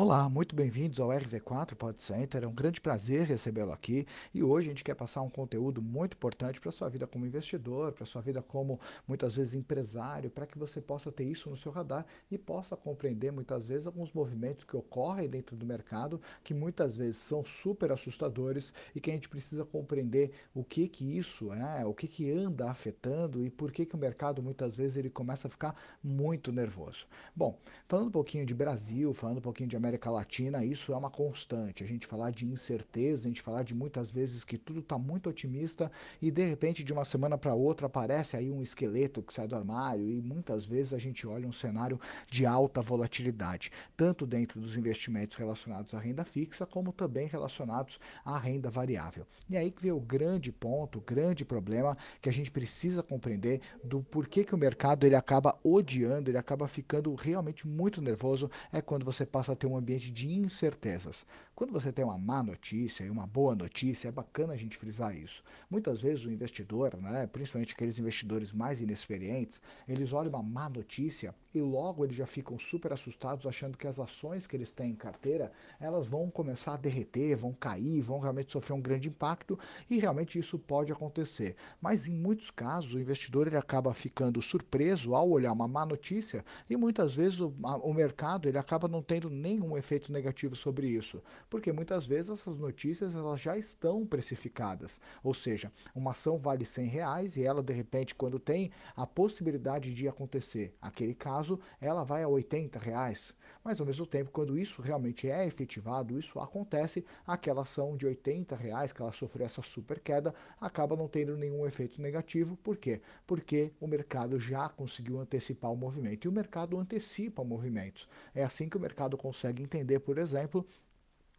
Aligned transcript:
Olá, 0.00 0.28
muito 0.28 0.54
bem-vindos 0.54 1.00
ao 1.00 1.08
RV4 1.08 1.74
Pod 1.74 2.00
Center. 2.00 2.44
É 2.44 2.46
um 2.46 2.54
grande 2.54 2.80
prazer 2.80 3.26
recebê-lo 3.26 3.72
aqui 3.72 4.06
e 4.32 4.44
hoje 4.44 4.68
a 4.68 4.70
gente 4.70 4.84
quer 4.84 4.94
passar 4.94 5.22
um 5.22 5.28
conteúdo 5.28 5.82
muito 5.82 6.14
importante 6.14 6.60
para 6.60 6.70
sua 6.70 6.88
vida 6.88 7.04
como 7.04 7.26
investidor, 7.26 7.90
para 7.90 8.06
sua 8.06 8.22
vida 8.22 8.40
como 8.40 8.78
muitas 9.08 9.34
vezes 9.34 9.54
empresário, 9.54 10.30
para 10.30 10.46
que 10.46 10.56
você 10.56 10.80
possa 10.80 11.10
ter 11.10 11.24
isso 11.24 11.50
no 11.50 11.56
seu 11.56 11.72
radar 11.72 12.06
e 12.30 12.38
possa 12.38 12.76
compreender 12.76 13.32
muitas 13.32 13.66
vezes 13.66 13.88
alguns 13.88 14.12
movimentos 14.12 14.64
que 14.64 14.76
ocorrem 14.76 15.28
dentro 15.28 15.56
do 15.56 15.66
mercado 15.66 16.22
que 16.44 16.54
muitas 16.54 16.96
vezes 16.96 17.16
são 17.16 17.44
super 17.44 17.90
assustadores 17.90 18.72
e 18.94 19.00
que 19.00 19.10
a 19.10 19.14
gente 19.14 19.28
precisa 19.28 19.64
compreender 19.64 20.30
o 20.54 20.62
que 20.62 20.86
que 20.86 21.18
isso 21.18 21.52
é, 21.52 21.84
o 21.84 21.92
que 21.92 22.06
que 22.06 22.30
anda 22.30 22.70
afetando 22.70 23.44
e 23.44 23.50
por 23.50 23.72
que 23.72 23.84
que 23.84 23.96
o 23.96 23.98
mercado 23.98 24.44
muitas 24.44 24.76
vezes 24.76 24.96
ele 24.96 25.10
começa 25.10 25.48
a 25.48 25.50
ficar 25.50 25.74
muito 26.00 26.52
nervoso. 26.52 27.04
Bom, 27.34 27.58
falando 27.88 28.06
um 28.06 28.12
pouquinho 28.12 28.46
de 28.46 28.54
Brasil, 28.54 29.12
falando 29.12 29.38
um 29.38 29.42
pouquinho 29.42 29.68
de 29.68 29.76
América 29.76 29.87
América 29.88 30.10
Latina, 30.10 30.62
isso 30.62 30.92
é 30.92 30.96
uma 30.96 31.08
constante. 31.08 31.82
A 31.82 31.86
gente 31.86 32.06
falar 32.06 32.30
de 32.30 32.44
incerteza, 32.44 33.24
a 33.24 33.28
gente 33.28 33.40
falar 33.40 33.62
de 33.62 33.74
muitas 33.74 34.10
vezes 34.10 34.44
que 34.44 34.58
tudo 34.58 34.80
está 34.80 34.98
muito 34.98 35.30
otimista 35.30 35.90
e 36.20 36.30
de 36.30 36.44
repente 36.44 36.84
de 36.84 36.92
uma 36.92 37.06
semana 37.06 37.38
para 37.38 37.54
outra 37.54 37.86
aparece 37.86 38.36
aí 38.36 38.50
um 38.50 38.60
esqueleto 38.60 39.22
que 39.22 39.32
sai 39.32 39.48
do 39.48 39.56
armário 39.56 40.06
e 40.06 40.20
muitas 40.20 40.66
vezes 40.66 40.92
a 40.92 40.98
gente 40.98 41.26
olha 41.26 41.48
um 41.48 41.52
cenário 41.52 41.98
de 42.30 42.44
alta 42.44 42.82
volatilidade, 42.82 43.72
tanto 43.96 44.26
dentro 44.26 44.60
dos 44.60 44.76
investimentos 44.76 45.36
relacionados 45.36 45.94
à 45.94 45.98
renda 45.98 46.22
fixa 46.22 46.66
como 46.66 46.92
também 46.92 47.26
relacionados 47.26 47.98
à 48.22 48.38
renda 48.38 48.70
variável. 48.70 49.26
E 49.48 49.56
aí 49.56 49.70
que 49.70 49.80
vem 49.80 49.92
o 49.92 50.00
grande 50.00 50.52
ponto, 50.52 50.98
o 50.98 51.02
grande 51.02 51.46
problema 51.46 51.96
que 52.20 52.28
a 52.28 52.32
gente 52.32 52.50
precisa 52.50 53.02
compreender 53.02 53.62
do 53.82 54.02
porquê 54.02 54.44
que 54.44 54.54
o 54.54 54.58
mercado 54.58 55.06
ele 55.06 55.16
acaba 55.16 55.58
odiando, 55.64 56.30
ele 56.30 56.36
acaba 56.36 56.68
ficando 56.68 57.14
realmente 57.14 57.66
muito 57.66 58.02
nervoso 58.02 58.50
é 58.70 58.82
quando 58.82 59.04
você 59.04 59.24
passa 59.24 59.52
a 59.52 59.56
ter 59.56 59.66
uma 59.66 59.77
ambiente 59.78 60.10
de 60.10 60.30
incertezas. 60.30 61.24
Quando 61.54 61.72
você 61.72 61.90
tem 61.90 62.04
uma 62.04 62.16
má 62.16 62.42
notícia 62.42 63.04
e 63.04 63.10
uma 63.10 63.26
boa 63.26 63.54
notícia, 63.54 64.08
é 64.08 64.12
bacana 64.12 64.52
a 64.52 64.56
gente 64.56 64.76
frisar 64.76 65.16
isso. 65.16 65.42
Muitas 65.68 66.00
vezes 66.02 66.24
o 66.24 66.30
investidor, 66.30 66.96
né, 66.96 67.26
principalmente 67.26 67.74
aqueles 67.74 67.98
investidores 67.98 68.52
mais 68.52 68.80
inexperientes, 68.80 69.60
eles 69.88 70.12
olham 70.12 70.30
uma 70.30 70.42
má 70.42 70.68
notícia 70.68 71.34
e 71.54 71.60
logo 71.60 72.04
eles 72.04 72.16
já 72.16 72.26
ficam 72.26 72.58
super 72.58 72.92
assustados 72.92 73.46
achando 73.46 73.78
que 73.78 73.86
as 73.86 73.98
ações 73.98 74.46
que 74.46 74.56
eles 74.56 74.72
têm 74.72 74.90
em 74.90 74.96
carteira, 74.96 75.52
elas 75.80 76.06
vão 76.06 76.30
começar 76.30 76.74
a 76.74 76.76
derreter, 76.76 77.36
vão 77.36 77.52
cair, 77.52 78.00
vão 78.02 78.18
realmente 78.18 78.52
sofrer 78.52 78.74
um 78.74 78.80
grande 78.80 79.08
impacto 79.08 79.58
e 79.88 79.98
realmente 79.98 80.38
isso 80.38 80.58
pode 80.58 80.92
acontecer. 80.92 81.56
Mas 81.80 82.08
em 82.08 82.14
muitos 82.14 82.50
casos 82.50 82.94
o 82.94 83.00
investidor 83.00 83.46
ele 83.46 83.56
acaba 83.56 83.94
ficando 83.94 84.42
surpreso 84.42 85.14
ao 85.14 85.30
olhar 85.30 85.52
uma 85.52 85.68
má 85.68 85.86
notícia 85.86 86.44
e 86.68 86.76
muitas 86.76 87.14
vezes 87.14 87.40
o, 87.40 87.54
a, 87.64 87.76
o 87.76 87.94
mercado 87.94 88.48
ele 88.48 88.58
acaba 88.58 88.88
não 88.88 89.02
tendo 89.02 89.30
nenhum 89.30 89.68
um 89.72 89.76
efeito 89.76 90.12
negativo 90.12 90.54
sobre 90.54 90.88
isso, 90.88 91.22
porque 91.50 91.72
muitas 91.72 92.06
vezes 92.06 92.30
essas 92.30 92.58
notícias 92.58 93.14
elas 93.14 93.40
já 93.40 93.56
estão 93.56 94.06
precificadas, 94.06 95.00
ou 95.22 95.34
seja, 95.34 95.70
uma 95.94 96.12
ação 96.12 96.38
vale 96.38 96.64
100 96.64 96.86
reais 96.86 97.36
e 97.36 97.44
ela 97.44 97.62
de 97.62 97.72
repente 97.72 98.14
quando 98.14 98.38
tem 98.38 98.70
a 98.96 99.06
possibilidade 99.06 99.92
de 99.92 100.08
acontecer 100.08 100.74
aquele 100.80 101.14
caso, 101.14 101.47
ela 101.80 102.02
vai 102.02 102.24
a 102.24 102.28
80 102.28 102.78
reais, 102.78 103.32
mas 103.62 103.80
ao 103.80 103.86
mesmo 103.86 104.06
tempo, 104.06 104.30
quando 104.30 104.58
isso 104.58 104.82
realmente 104.82 105.30
é 105.30 105.46
efetivado, 105.46 106.18
isso 106.18 106.40
acontece, 106.40 107.04
aquela 107.26 107.62
ação 107.62 107.96
de 107.96 108.06
80 108.06 108.56
reais 108.56 108.92
que 108.92 109.00
ela 109.00 109.12
sofreu 109.12 109.46
essa 109.46 109.62
super 109.62 110.00
queda 110.00 110.34
acaba 110.60 110.96
não 110.96 111.06
tendo 111.06 111.36
nenhum 111.36 111.66
efeito 111.66 112.00
negativo. 112.00 112.56
Por 112.56 112.76
quê? 112.76 113.00
Porque 113.26 113.72
o 113.80 113.86
mercado 113.86 114.38
já 114.38 114.68
conseguiu 114.68 115.20
antecipar 115.20 115.72
o 115.72 115.76
movimento 115.76 116.24
e 116.24 116.28
o 116.28 116.32
mercado 116.32 116.78
antecipa 116.78 117.44
movimentos. 117.44 118.08
É 118.34 118.42
assim 118.42 118.68
que 118.68 118.76
o 118.76 118.80
mercado 118.80 119.16
consegue 119.16 119.62
entender, 119.62 120.00
por 120.00 120.18
exemplo, 120.18 120.66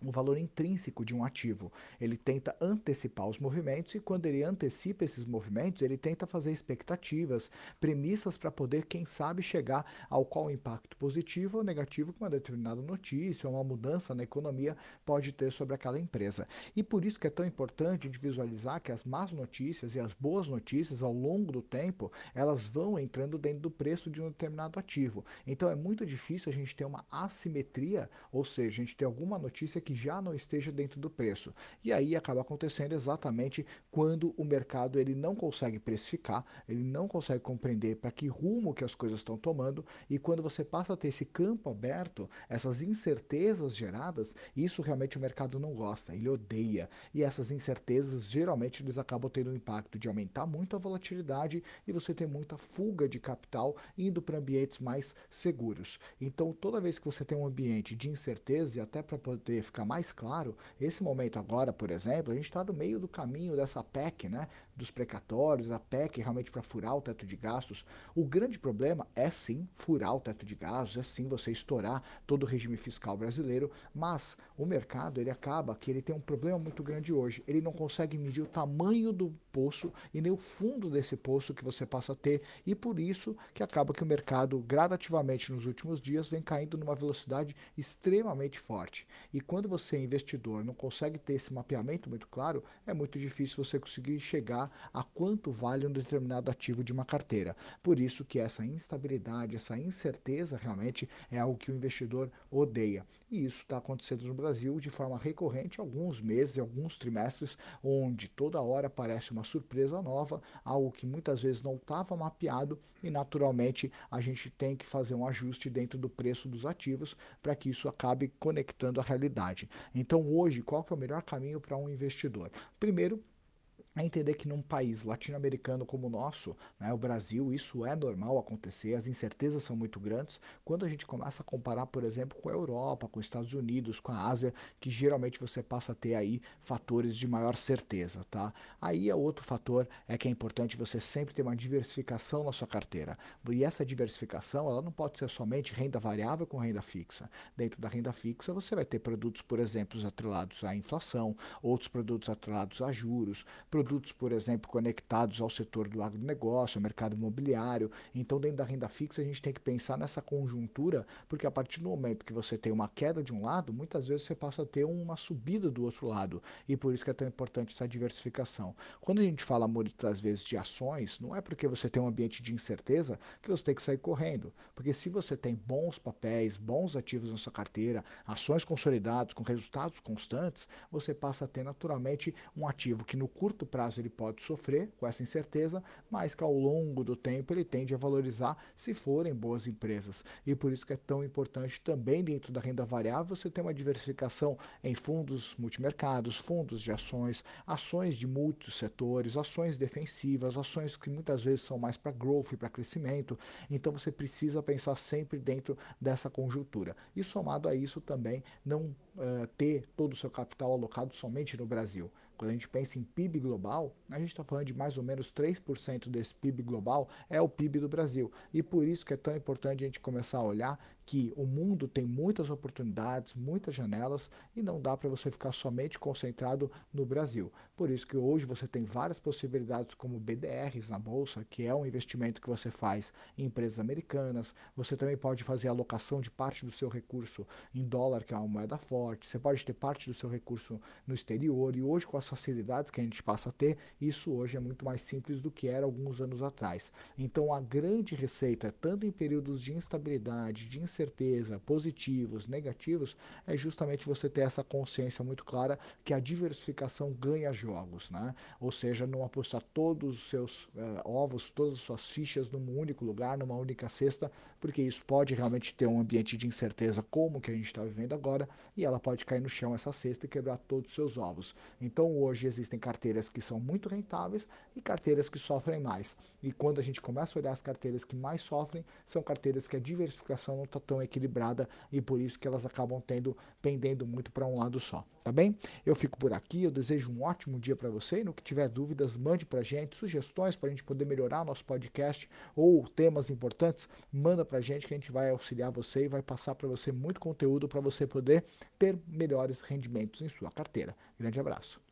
o 0.02 0.12
valor 0.12 0.38
intrínseco 0.38 1.06
de 1.06 1.16
um 1.16 1.24
ativo. 1.24 1.72
Ele 2.00 2.18
tenta 2.18 2.56
antecipar 2.60 3.28
os 3.28 3.40
movimentos 3.40 3.96
e 3.96 4.00
quando 4.00 4.26
ele 4.26 4.44
antecipa 4.44 5.04
esses 5.04 5.26
movimentos, 5.26 5.82
ele 5.82 5.98
tenta 5.98 6.28
fazer 6.28 6.52
expectativas, 6.52 7.50
premissas 7.80 8.38
para 8.38 8.52
poder, 8.52 8.86
quem 8.86 9.06
sabe, 9.06 9.42
chegar 9.42 9.86
ao 10.10 10.26
qual 10.26 10.52
impacto 10.52 10.98
positivo 10.98 11.60
ou 11.60 11.64
negativo 11.64 12.14
que 12.14 12.22
uma 12.22 12.30
determinada 12.30 12.82
notícia 12.82 13.48
ou 13.48 13.56
uma 13.56 13.64
mudança 13.64 14.14
na 14.14 14.24
economia 14.24 14.76
pode 15.06 15.32
ter 15.32 15.52
sobre 15.52 15.76
aquela 15.76 16.00
empresa. 16.00 16.48
E 16.76 16.84
por 16.84 17.06
isso 17.06 17.20
que 17.20 17.28
é 17.28 17.30
tão 17.30 17.46
importante 17.46 18.10
gente 18.10 18.20
visualizar 18.20 18.82
que 18.82 18.92
as 18.92 19.04
más 19.04 19.32
notícias 19.32 19.96
e 19.96 20.00
as 20.00 20.14
boas 20.14 20.48
notícias 20.48 21.02
ao 21.04 21.14
longo 21.14 21.52
do 21.52 21.62
tempo, 21.62 22.12
elas 22.34 22.68
vão 22.68 22.98
entrando 22.98 23.38
dentro 23.38 23.60
do 23.60 23.72
preço 23.72 24.10
de 24.10 24.22
um 24.22 24.30
determinado 24.30 24.80
ativo. 24.80 25.24
Então 25.46 25.70
é 25.70 25.76
muito 25.76 26.06
difícil 26.06 26.52
a 26.52 26.54
gente 26.54 26.76
ter 26.76 26.86
uma 26.86 27.06
assimetria, 27.12 28.10
ou 28.32 28.44
seja, 28.44 28.82
a 28.82 28.86
gente 28.86 28.96
ter 28.96 29.06
alguma 29.06 29.38
notícia 29.38 29.80
que 29.80 29.89
que 29.90 29.96
já 29.96 30.22
não 30.22 30.36
esteja 30.36 30.72
dentro 30.72 31.00
do 31.00 31.10
preço. 31.10 31.52
E 31.84 31.92
aí 31.92 32.16
acaba 32.16 32.42
acontecendo 32.42 32.94
exatamente 32.94 33.66
quando 33.90 34.36
o 34.38 34.44
mercado 34.44 35.00
ele 35.00 35.16
não 35.16 35.34
consegue 35.34 35.80
precificar, 35.80 36.46
ele 36.68 36.84
não 36.84 37.08
consegue 37.08 37.40
compreender 37.40 37.96
para 37.96 38.12
que 38.12 38.28
rumo 38.28 38.72
que 38.72 38.84
as 38.84 38.94
coisas 38.94 39.18
estão 39.18 39.36
tomando 39.36 39.84
e 40.08 40.20
quando 40.20 40.44
você 40.44 40.64
passa 40.64 40.94
a 40.94 40.98
ter 40.98 41.08
esse 41.08 41.26
campo 41.26 41.72
aberto, 41.72 42.30
essas 42.48 42.84
incertezas 42.84 43.76
geradas, 43.76 44.36
isso 44.56 44.84
realmente 44.84 45.18
o 45.18 45.20
mercado 45.20 45.60
não 45.60 45.74
gosta, 45.74 46.14
ele 46.14 46.30
odeia. 46.30 46.88
E 47.12 47.24
essas 47.24 47.50
incertezas 47.50 48.30
geralmente 48.30 48.84
eles 48.84 49.00
acabam 49.00 49.32
tendo 49.32 49.50
o 49.50 49.56
impacto 49.56 49.98
de 49.98 50.08
aumentar 50.08 50.46
muito 50.46 50.76
a 50.76 50.80
volatilidade 50.80 51.64
e 51.88 51.92
você 51.92 52.14
ter 52.14 52.28
muita 52.28 52.58
fuga 52.58 53.10
de 53.10 53.20
capital 53.20 53.76
indo 53.98 54.22
para 54.22 54.38
ambientes 54.38 54.78
mais 54.78 55.16
seguros. 55.32 55.98
Então, 56.22 56.54
toda 56.54 56.80
vez 56.80 57.00
que 57.00 57.06
você 57.06 57.26
tem 57.26 57.36
um 57.36 57.48
ambiente 57.48 57.96
de 57.96 58.08
incerteza 58.08 58.78
e 58.78 58.82
até 58.82 59.00
para 59.02 59.18
poder 59.18 59.64
ficar 59.64 59.79
mais 59.86 60.12
claro, 60.12 60.56
esse 60.80 61.04
momento 61.04 61.40
agora, 61.40 61.72
por 61.74 61.92
exemplo, 61.92 62.32
a 62.32 62.36
gente 62.36 62.46
está 62.46 62.64
no 62.64 62.74
meio 62.74 63.00
do 63.00 63.08
caminho 63.08 63.56
dessa 63.56 63.84
PEC, 63.84 64.30
né, 64.30 64.48
dos 64.76 64.90
precatórios, 64.90 65.72
a 65.72 65.80
PEC 65.80 66.22
realmente 66.22 66.52
para 66.52 66.62
furar 66.62 66.96
o 66.96 67.02
teto 67.02 67.26
de 67.26 67.36
gastos. 67.36 67.86
O 68.16 68.26
grande 68.26 68.58
problema 68.58 69.06
é 69.16 69.30
sim 69.30 69.68
furar 69.74 70.16
o 70.16 70.20
teto 70.20 70.46
de 70.46 70.56
gastos, 70.56 70.98
é 70.98 71.04
sim 71.04 71.28
você 71.28 71.52
estourar 71.52 72.02
todo 72.26 72.44
o 72.44 72.46
regime 72.46 72.78
fiscal 72.78 73.18
brasileiro, 73.18 73.70
mas 73.94 74.38
o 74.58 74.66
mercado 74.66 75.20
ele 75.20 75.30
acaba 75.30 75.76
que 75.76 75.92
ele 75.92 76.02
tem 76.02 76.16
um 76.16 76.22
problema 76.22 76.58
muito 76.58 76.82
grande 76.82 77.14
hoje. 77.14 77.44
Ele 77.48 77.62
não 77.62 77.74
consegue 77.74 78.18
medir 78.18 78.42
o 78.42 78.48
tamanho 78.48 79.12
do 79.12 79.34
poço 79.52 79.92
e 80.14 80.22
nem 80.22 80.32
o 80.32 80.38
fundo 80.38 80.90
desse 80.90 81.18
poço 81.18 81.54
que 81.54 81.64
você 81.64 81.86
passa 81.86 82.14
a 82.14 82.16
ter 82.16 82.42
e 82.66 82.74
por 82.74 83.00
isso 83.00 83.36
que 83.54 83.64
acaba 83.64 83.94
que 83.94 84.04
o 84.04 84.06
mercado 84.06 84.60
gradativamente 84.60 85.52
nos 85.52 85.66
últimos 85.66 86.00
dias 86.00 86.28
vem 86.28 86.42
caindo 86.42 86.78
numa 86.78 86.96
velocidade 86.96 87.56
extremamente 87.78 88.60
forte. 88.60 89.06
E 89.34 89.42
quando 89.42 89.69
você 89.70 89.96
é 89.96 90.02
investidor 90.02 90.66
não 90.66 90.74
consegue 90.74 91.18
ter 91.18 91.34
esse 91.34 91.54
mapeamento 91.54 92.10
muito 92.10 92.28
claro, 92.28 92.64
é 92.86 92.94
muito 92.94 93.18
difícil 93.18 93.64
você 93.64 93.80
conseguir 93.80 94.20
chegar 94.20 94.70
a 94.94 95.04
quanto 95.04 95.52
vale 95.52 95.86
um 95.86 95.92
determinado 95.92 96.52
ativo 96.52 96.84
de 96.84 96.92
uma 96.92 97.06
carteira. 97.06 97.56
Por 97.82 98.00
isso 98.00 98.26
que 98.26 98.40
essa 98.40 98.66
instabilidade, 98.66 99.56
essa 99.56 99.78
incerteza 99.78 100.58
realmente 100.58 101.08
é 101.32 101.40
algo 101.40 101.58
que 101.58 101.72
o 101.72 101.76
investidor 101.76 102.32
odeia. 102.52 103.06
E 103.30 103.46
isso 103.46 103.62
está 103.62 103.78
acontecendo 103.78 104.26
no 104.26 104.34
Brasil 104.34 104.80
de 104.80 104.90
forma 104.90 105.18
recorrente, 105.18 105.80
alguns 105.80 106.20
meses, 106.20 106.58
alguns 106.58 106.98
trimestres, 106.98 107.58
onde 107.84 108.28
toda 108.28 108.62
hora 108.62 108.88
aparece 108.88 109.32
uma 109.32 109.44
surpresa 109.44 110.02
nova, 110.02 110.42
algo 110.64 110.92
que 110.92 111.06
muitas 111.06 111.44
vezes 111.44 111.62
não 111.62 111.76
estava 111.76 112.16
mapeado 112.16 112.80
e 113.02 113.10
naturalmente 113.10 113.92
a 114.12 114.20
gente 114.22 114.50
tem 114.50 114.76
que 114.76 114.86
fazer 114.86 115.16
um 115.16 115.26
ajuste 115.26 115.70
dentro 115.70 115.98
do 115.98 116.10
preço 116.10 116.48
dos 116.48 116.66
ativos 116.66 117.16
para 117.42 117.56
que 117.56 117.70
isso 117.70 117.88
acabe 117.88 118.32
conectando 118.40 119.00
a 119.00 119.04
realidade. 119.04 119.59
Então, 119.96 120.22
hoje, 120.32 120.62
qual 120.62 120.84
que 120.84 120.94
é 120.94 120.96
o 120.96 121.00
melhor 121.00 121.24
caminho 121.24 121.60
para 121.60 121.76
um 121.76 121.90
investidor? 121.90 122.52
Primeiro, 122.80 123.24
é 123.96 124.06
entender 124.06 124.36
que 124.36 124.48
num 124.48 124.62
país 124.62 125.04
latino-americano 125.04 125.86
como 125.86 126.08
o 126.08 126.10
nosso, 126.10 126.56
né, 126.80 126.94
o 126.94 126.98
Brasil, 126.98 127.54
isso 127.54 127.86
é 127.86 127.96
normal 127.96 128.38
acontecer, 128.38 128.94
as 128.94 129.08
incertezas 129.08 129.64
são 129.64 129.76
muito 129.76 130.00
grandes. 130.00 130.40
Quando 130.64 130.86
a 130.86 130.90
gente 130.90 131.06
começa 131.06 131.42
a 131.42 131.46
comparar, 131.46 131.86
por 131.88 132.04
exemplo, 132.04 132.40
com 132.40 132.50
a 132.50 132.54
Europa, 132.54 133.08
com 133.08 133.20
os 133.20 133.26
Estados 133.26 133.54
Unidos, 133.54 134.00
com 134.00 134.12
a 134.12 134.28
Ásia, 134.28 134.54
que 134.80 134.90
geralmente 134.90 135.40
você 135.40 135.62
passa 135.62 135.92
a 135.92 135.96
ter 135.96 136.16
aí 136.16 136.42
fatores 136.62 137.16
de 137.16 137.28
maior 137.28 137.56
certeza, 137.56 138.26
tá? 138.30 138.54
Aí 138.80 139.10
é 139.10 139.16
outro 139.16 139.44
fator 139.44 139.88
é 140.08 140.18
que 140.18 140.28
é 140.28 140.32
importante 140.32 140.78
você 140.78 141.00
sempre 141.00 141.34
ter 141.34 141.42
uma 141.42 141.56
diversificação 141.56 142.44
na 142.44 142.52
sua 142.52 142.68
carteira. 142.68 143.18
E 143.50 143.64
essa 143.64 143.86
diversificação, 143.86 144.70
ela 144.70 144.82
não 144.82 144.92
pode 144.92 145.18
ser 145.18 145.30
somente 145.30 145.74
renda 145.74 146.00
variável 146.00 146.46
com 146.46 146.58
renda 146.58 146.82
fixa. 146.82 147.30
Dentro 147.58 147.82
da 147.82 147.90
renda 147.90 148.14
fixa, 148.14 148.54
você 148.54 148.76
vai 148.76 148.86
ter 148.86 149.00
produtos, 149.00 149.42
por 149.42 149.60
exemplo, 149.60 150.00
atrelados 150.06 150.64
à 150.64 150.76
inflação, 150.76 151.36
outros 151.62 151.88
produtos 151.88 152.30
atrelados 152.30 152.82
a 152.82 152.92
juros, 152.92 153.46
produtos, 153.80 154.12
por 154.12 154.34
exemplo, 154.34 154.70
conectados 154.70 155.40
ao 155.40 155.50
setor 155.50 155.88
do 155.88 156.04
agronegócio, 156.04 156.78
ao 156.78 156.84
mercado 156.84 157.16
imobiliário. 157.16 157.90
Então, 158.14 158.38
dentro 158.38 158.58
da 158.58 158.66
renda 158.66 158.90
fixa, 158.90 159.22
a 159.22 159.24
gente 159.24 159.42
tem 159.42 159.54
que 159.54 159.62
pensar 159.62 159.98
nessa 159.98 160.22
conjuntura, 160.22 161.08
porque 161.30 161.48
a 161.48 161.52
partir 161.52 161.80
do 161.80 161.88
momento 161.88 162.26
que 162.26 162.34
você 162.34 162.58
tem 162.58 162.74
uma 162.74 162.90
queda 162.90 163.24
de 163.24 163.34
um 163.34 163.42
lado, 163.42 163.72
muitas 163.72 164.06
vezes 164.06 164.26
você 164.26 164.36
passa 164.36 164.64
a 164.64 164.66
ter 164.66 164.84
uma 164.84 165.16
subida 165.16 165.72
do 165.72 165.86
outro 165.86 166.08
lado. 166.08 166.44
E 166.68 166.76
por 166.76 166.94
isso 166.94 167.06
que 167.06 167.10
é 167.10 167.14
tão 167.14 167.26
importante 167.26 167.74
essa 167.74 167.88
diversificação. 167.88 168.76
Quando 169.00 169.20
a 169.20 169.24
gente 169.24 169.46
fala 169.46 169.66
muitas 169.66 170.20
vezes 170.20 170.44
de 170.44 170.58
ações, 170.58 171.18
não 171.22 171.34
é 171.34 171.40
porque 171.40 171.66
você 171.66 171.90
tem 171.90 172.04
um 172.04 172.08
ambiente 172.08 172.44
de 172.44 172.54
incerteza 172.54 173.18
que 173.42 173.50
você 173.50 173.64
tem 173.64 173.76
que 173.76 173.82
sair 173.82 173.98
correndo. 173.98 174.54
Porque 174.76 174.94
se 174.94 175.08
você 175.08 175.38
tem 175.38 175.56
bons 175.56 175.98
papéis, 175.98 176.58
bons 176.58 176.98
ativos 176.98 177.32
na 177.32 177.38
sua 177.38 177.54
carteira, 177.54 178.04
ações 178.28 178.66
consolidadas 178.66 179.34
com 179.34 179.44
resultados 179.44 180.02
constantes, 180.02 180.68
você 180.92 181.14
passa 181.14 181.46
a 181.46 181.48
ter 181.48 181.64
naturalmente 181.64 182.36
um 182.58 182.68
ativo 182.68 183.06
que 183.06 183.16
no 183.16 183.28
curto 183.28 183.69
prazo 183.70 184.02
ele 184.02 184.10
pode 184.10 184.42
sofrer 184.42 184.90
com 184.98 185.08
essa 185.08 185.24
incerteza, 185.24 185.84
mas 186.10 186.36
que 186.36 186.44
ao 186.44 186.54
longo 186.54 187.04
do 187.04 187.16
tempo 187.16 187.54
ele 187.54 187.64
tende 187.64 187.94
a 187.94 187.98
valorizar 187.98 188.58
se 188.76 188.94
forem 188.94 189.34
boas 189.34 189.68
empresas. 189.68 190.24
E 190.46 190.56
por 190.56 190.72
isso 190.72 190.86
que 190.86 190.94
é 190.94 190.98
tão 190.98 191.24
importante 191.24 191.80
também 191.82 192.24
dentro 192.24 192.52
da 192.52 192.60
renda 192.60 192.86
variável 192.86 193.36
você 193.36 193.50
ter 193.50 193.62
uma 193.62 193.74
diversificação 193.74 194.58
em 194.84 194.96
fundos 194.96 195.56
multimercados, 195.58 196.38
fundos 196.38 196.82
de 196.82 196.92
ações, 196.92 197.44
ações 197.66 198.16
de 198.16 198.28
muitos 198.28 198.76
setores, 198.76 199.38
ações 199.38 199.78
defensivas, 199.78 200.58
ações 200.58 200.98
que 200.98 201.10
muitas 201.10 201.44
vezes 201.44 201.62
são 201.62 201.78
mais 201.78 201.98
para 201.98 202.12
growth 202.12 202.54
e 202.54 202.58
para 202.58 202.70
crescimento. 202.70 203.38
Então 203.70 203.94
você 203.94 204.12
precisa 204.12 204.64
pensar 204.64 204.96
sempre 204.96 205.40
dentro 205.40 205.78
dessa 206.00 206.30
conjuntura. 206.30 206.96
E 207.16 207.24
somado 207.24 207.68
a 207.68 207.76
isso 207.76 208.02
também 208.02 208.44
não 208.66 208.96
uh, 209.16 209.48
ter 209.58 209.88
todo 209.96 210.14
o 210.14 210.16
seu 210.16 210.30
capital 210.30 210.72
alocado 210.72 211.14
somente 211.14 211.58
no 211.58 211.66
Brasil. 211.66 212.12
Quando 212.40 212.52
a 212.52 212.54
gente 212.54 212.70
pensa 212.70 212.98
em 212.98 213.04
PIB 213.04 213.38
global, 213.38 213.94
a 214.10 214.18
gente 214.18 214.30
está 214.30 214.46
falando 214.46 214.66
de 214.66 214.74
mais 214.74 214.98
ou 214.98 215.04
menos 215.04 215.30
3% 215.30 216.08
desse 216.08 216.34
PIB 216.34 216.64
global 216.64 217.10
é 217.30 217.42
o 217.42 217.50
PIB 217.50 217.80
do 217.80 217.90
Brasil. 217.90 218.32
E 218.54 218.64
por 218.64 218.88
isso 218.88 219.06
que 219.06 219.14
é 219.14 219.18
tão 219.18 219.36
importante 219.36 219.84
a 219.84 219.86
gente 219.86 220.00
começar 220.00 220.38
a 220.38 220.44
olhar 220.44 220.80
que 221.10 221.34
o 221.36 221.44
mundo 221.44 221.88
tem 221.88 222.06
muitas 222.06 222.52
oportunidades, 222.52 223.34
muitas 223.34 223.74
janelas 223.74 224.30
e 224.56 224.62
não 224.62 224.80
dá 224.80 224.96
para 224.96 225.10
você 225.10 225.32
ficar 225.32 225.52
somente 225.52 225.98
concentrado 225.98 226.72
no 226.94 227.04
Brasil. 227.04 227.52
Por 227.76 227.90
isso 227.90 228.06
que 228.06 228.16
hoje 228.16 228.46
você 228.46 228.68
tem 228.68 228.84
várias 228.84 229.20
possibilidades 229.20 229.96
como 229.96 230.20
BDRs 230.20 230.88
na 230.88 231.00
bolsa, 231.00 231.44
que 231.50 231.66
é 231.66 231.74
um 231.74 231.84
investimento 231.84 232.40
que 232.40 232.48
você 232.48 232.70
faz 232.70 233.12
em 233.36 233.46
empresas 233.46 233.80
americanas. 233.80 234.54
Você 234.76 234.96
também 234.96 235.18
pode 235.18 235.44
fazer 235.44 235.70
alocação 235.70 236.22
de 236.22 236.30
parte 236.30 236.64
do 236.64 236.72
seu 236.72 236.90
recurso 236.90 237.48
em 237.74 237.84
dólar, 237.84 238.24
que 238.24 238.36
é 238.36 238.38
uma 238.38 238.48
moeda 238.48 238.78
forte. 238.78 239.26
Você 239.26 239.40
pode 239.40 239.66
ter 239.66 239.74
parte 239.74 240.08
do 240.08 240.14
seu 240.14 240.30
recurso 240.30 240.80
no 241.08 241.16
exterior 241.16 241.76
e 241.76 241.82
hoje 241.82 242.06
com 242.06 242.18
as 242.18 242.30
facilidades 242.30 242.92
que 242.92 243.02
a 243.02 243.04
gente 243.04 243.24
passa 243.24 243.50
a 243.50 243.52
ter, 243.52 243.80
isso 244.00 244.32
hoje 244.32 244.58
é 244.58 244.60
muito 244.60 244.86
mais 244.86 245.02
simples 245.02 245.42
do 245.42 245.50
que 245.50 245.68
era 245.68 245.88
alguns 245.88 246.22
anos 246.22 246.44
atrás. 246.44 246.92
Então 247.18 247.52
a 247.52 247.60
grande 247.60 248.14
receita, 248.14 248.72
tanto 248.72 249.08
em 249.08 249.12
períodos 249.12 249.60
de 249.60 249.74
instabilidade, 249.74 250.68
de 250.68 250.80
incerteza, 251.00 251.40
certeza, 251.50 251.60
positivos, 251.66 252.48
negativos, 252.48 253.16
é 253.48 253.56
justamente 253.56 254.06
você 254.06 254.30
ter 254.30 254.42
essa 254.42 254.64
consciência 254.64 255.24
muito 255.24 255.46
clara 255.46 255.80
que 256.04 256.14
a 256.14 256.20
diversificação 256.20 257.12
ganha 257.12 257.54
jogos, 257.54 258.10
né? 258.10 258.34
Ou 258.60 258.72
seja, 258.72 259.08
não 259.08 259.24
apostar 259.24 259.62
todos 259.74 260.16
os 260.16 260.30
seus 260.30 260.66
uh, 260.66 261.02
ovos, 261.06 261.50
todas 261.50 261.74
as 261.74 261.80
suas 261.80 262.10
fichas 262.10 262.50
num 262.50 262.78
único 262.78 263.06
lugar, 263.06 263.38
numa 263.38 263.56
única 263.56 263.88
cesta, 263.88 264.32
porque 264.60 264.82
isso 264.82 265.04
pode 265.06 265.34
realmente 265.34 265.74
ter 265.74 265.88
um 265.88 266.00
ambiente 266.00 266.38
de 266.38 266.46
incerteza 266.46 267.04
como 267.10 267.40
que 267.40 267.50
a 267.50 267.54
gente 267.54 267.68
está 267.68 267.84
vivendo 267.84 268.14
agora 268.14 268.48
e 268.76 268.84
ela 268.84 269.00
pode 269.00 269.26
cair 269.26 269.42
no 269.42 269.50
chão 269.50 269.74
essa 269.74 269.92
cesta 269.92 270.26
e 270.26 270.30
quebrar 270.30 270.58
todos 270.58 270.90
os 270.90 270.96
seus 270.96 271.18
ovos. 271.18 271.56
Então 271.80 272.18
hoje 272.18 272.46
existem 272.46 272.78
carteiras 272.78 273.30
que 273.30 273.42
são 273.42 273.60
muito 273.60 273.88
rentáveis 273.88 274.48
e 274.76 274.82
carteiras 274.82 275.30
que 275.30 275.40
sofrem 275.40 275.80
mais. 275.80 276.16
E 276.44 276.52
quando 276.52 276.80
a 276.80 276.84
gente 276.84 277.00
começa 277.00 277.38
a 277.38 277.42
olhar 277.42 277.52
as 277.52 277.62
carteiras 277.62 278.04
que 278.04 278.16
mais 278.16 278.42
sofrem, 278.42 278.86
são 279.06 279.22
carteiras 279.22 279.68
que 279.68 279.76
a 279.76 279.80
diversificação 279.80 280.58
não 280.58 280.66
está 280.66 280.80
tão 280.90 281.04
equilibrada 281.04 281.70
e 281.92 282.02
por 282.02 282.20
isso 282.20 282.40
que 282.40 282.48
elas 282.48 282.66
acabam 282.66 283.00
tendo 283.00 283.38
pendendo 283.62 284.08
muito 284.08 284.32
para 284.32 284.48
um 284.48 284.58
lado 284.58 284.80
só, 284.80 285.06
tá 285.24 285.32
bem? 285.32 285.56
Eu 285.86 285.96
fico 285.96 286.18
por 286.18 286.34
aqui, 286.34 286.64
eu 286.64 286.72
desejo 286.72 287.12
um 287.12 287.22
ótimo 287.22 287.60
dia 287.60 287.76
para 287.76 287.92
você 287.92 288.22
e 288.22 288.24
no 288.24 288.34
que 288.34 288.42
tiver 288.42 288.68
dúvidas, 288.68 289.16
mande 289.16 289.46
para 289.46 289.62
gente 289.62 289.96
sugestões 289.96 290.56
para 290.56 290.68
a 290.68 290.70
gente 290.72 290.84
poder 290.84 291.06
melhorar 291.06 291.46
nosso 291.46 291.64
podcast 291.64 292.28
ou 292.56 292.88
temas 292.88 293.30
importantes, 293.30 293.88
manda 294.12 294.44
para 294.44 294.60
gente 294.62 294.88
que 294.88 294.94
a 294.96 294.98
gente 294.98 295.12
vai 295.12 295.30
auxiliar 295.30 295.72
você 295.72 296.06
e 296.06 296.08
vai 296.08 296.24
passar 296.24 296.56
para 296.56 296.68
você 296.68 296.92
muito 296.92 297.20
conteúdo 297.20 297.68
para 297.68 297.80
você 297.80 298.08
poder 298.08 298.44
ter 298.80 298.98
melhores 299.08 299.62
rendimentos 299.62 300.24
em 300.24 300.30
sua 300.30 300.50
carteira. 300.50 300.96
Grande 301.20 301.40
abraço. 301.40 301.89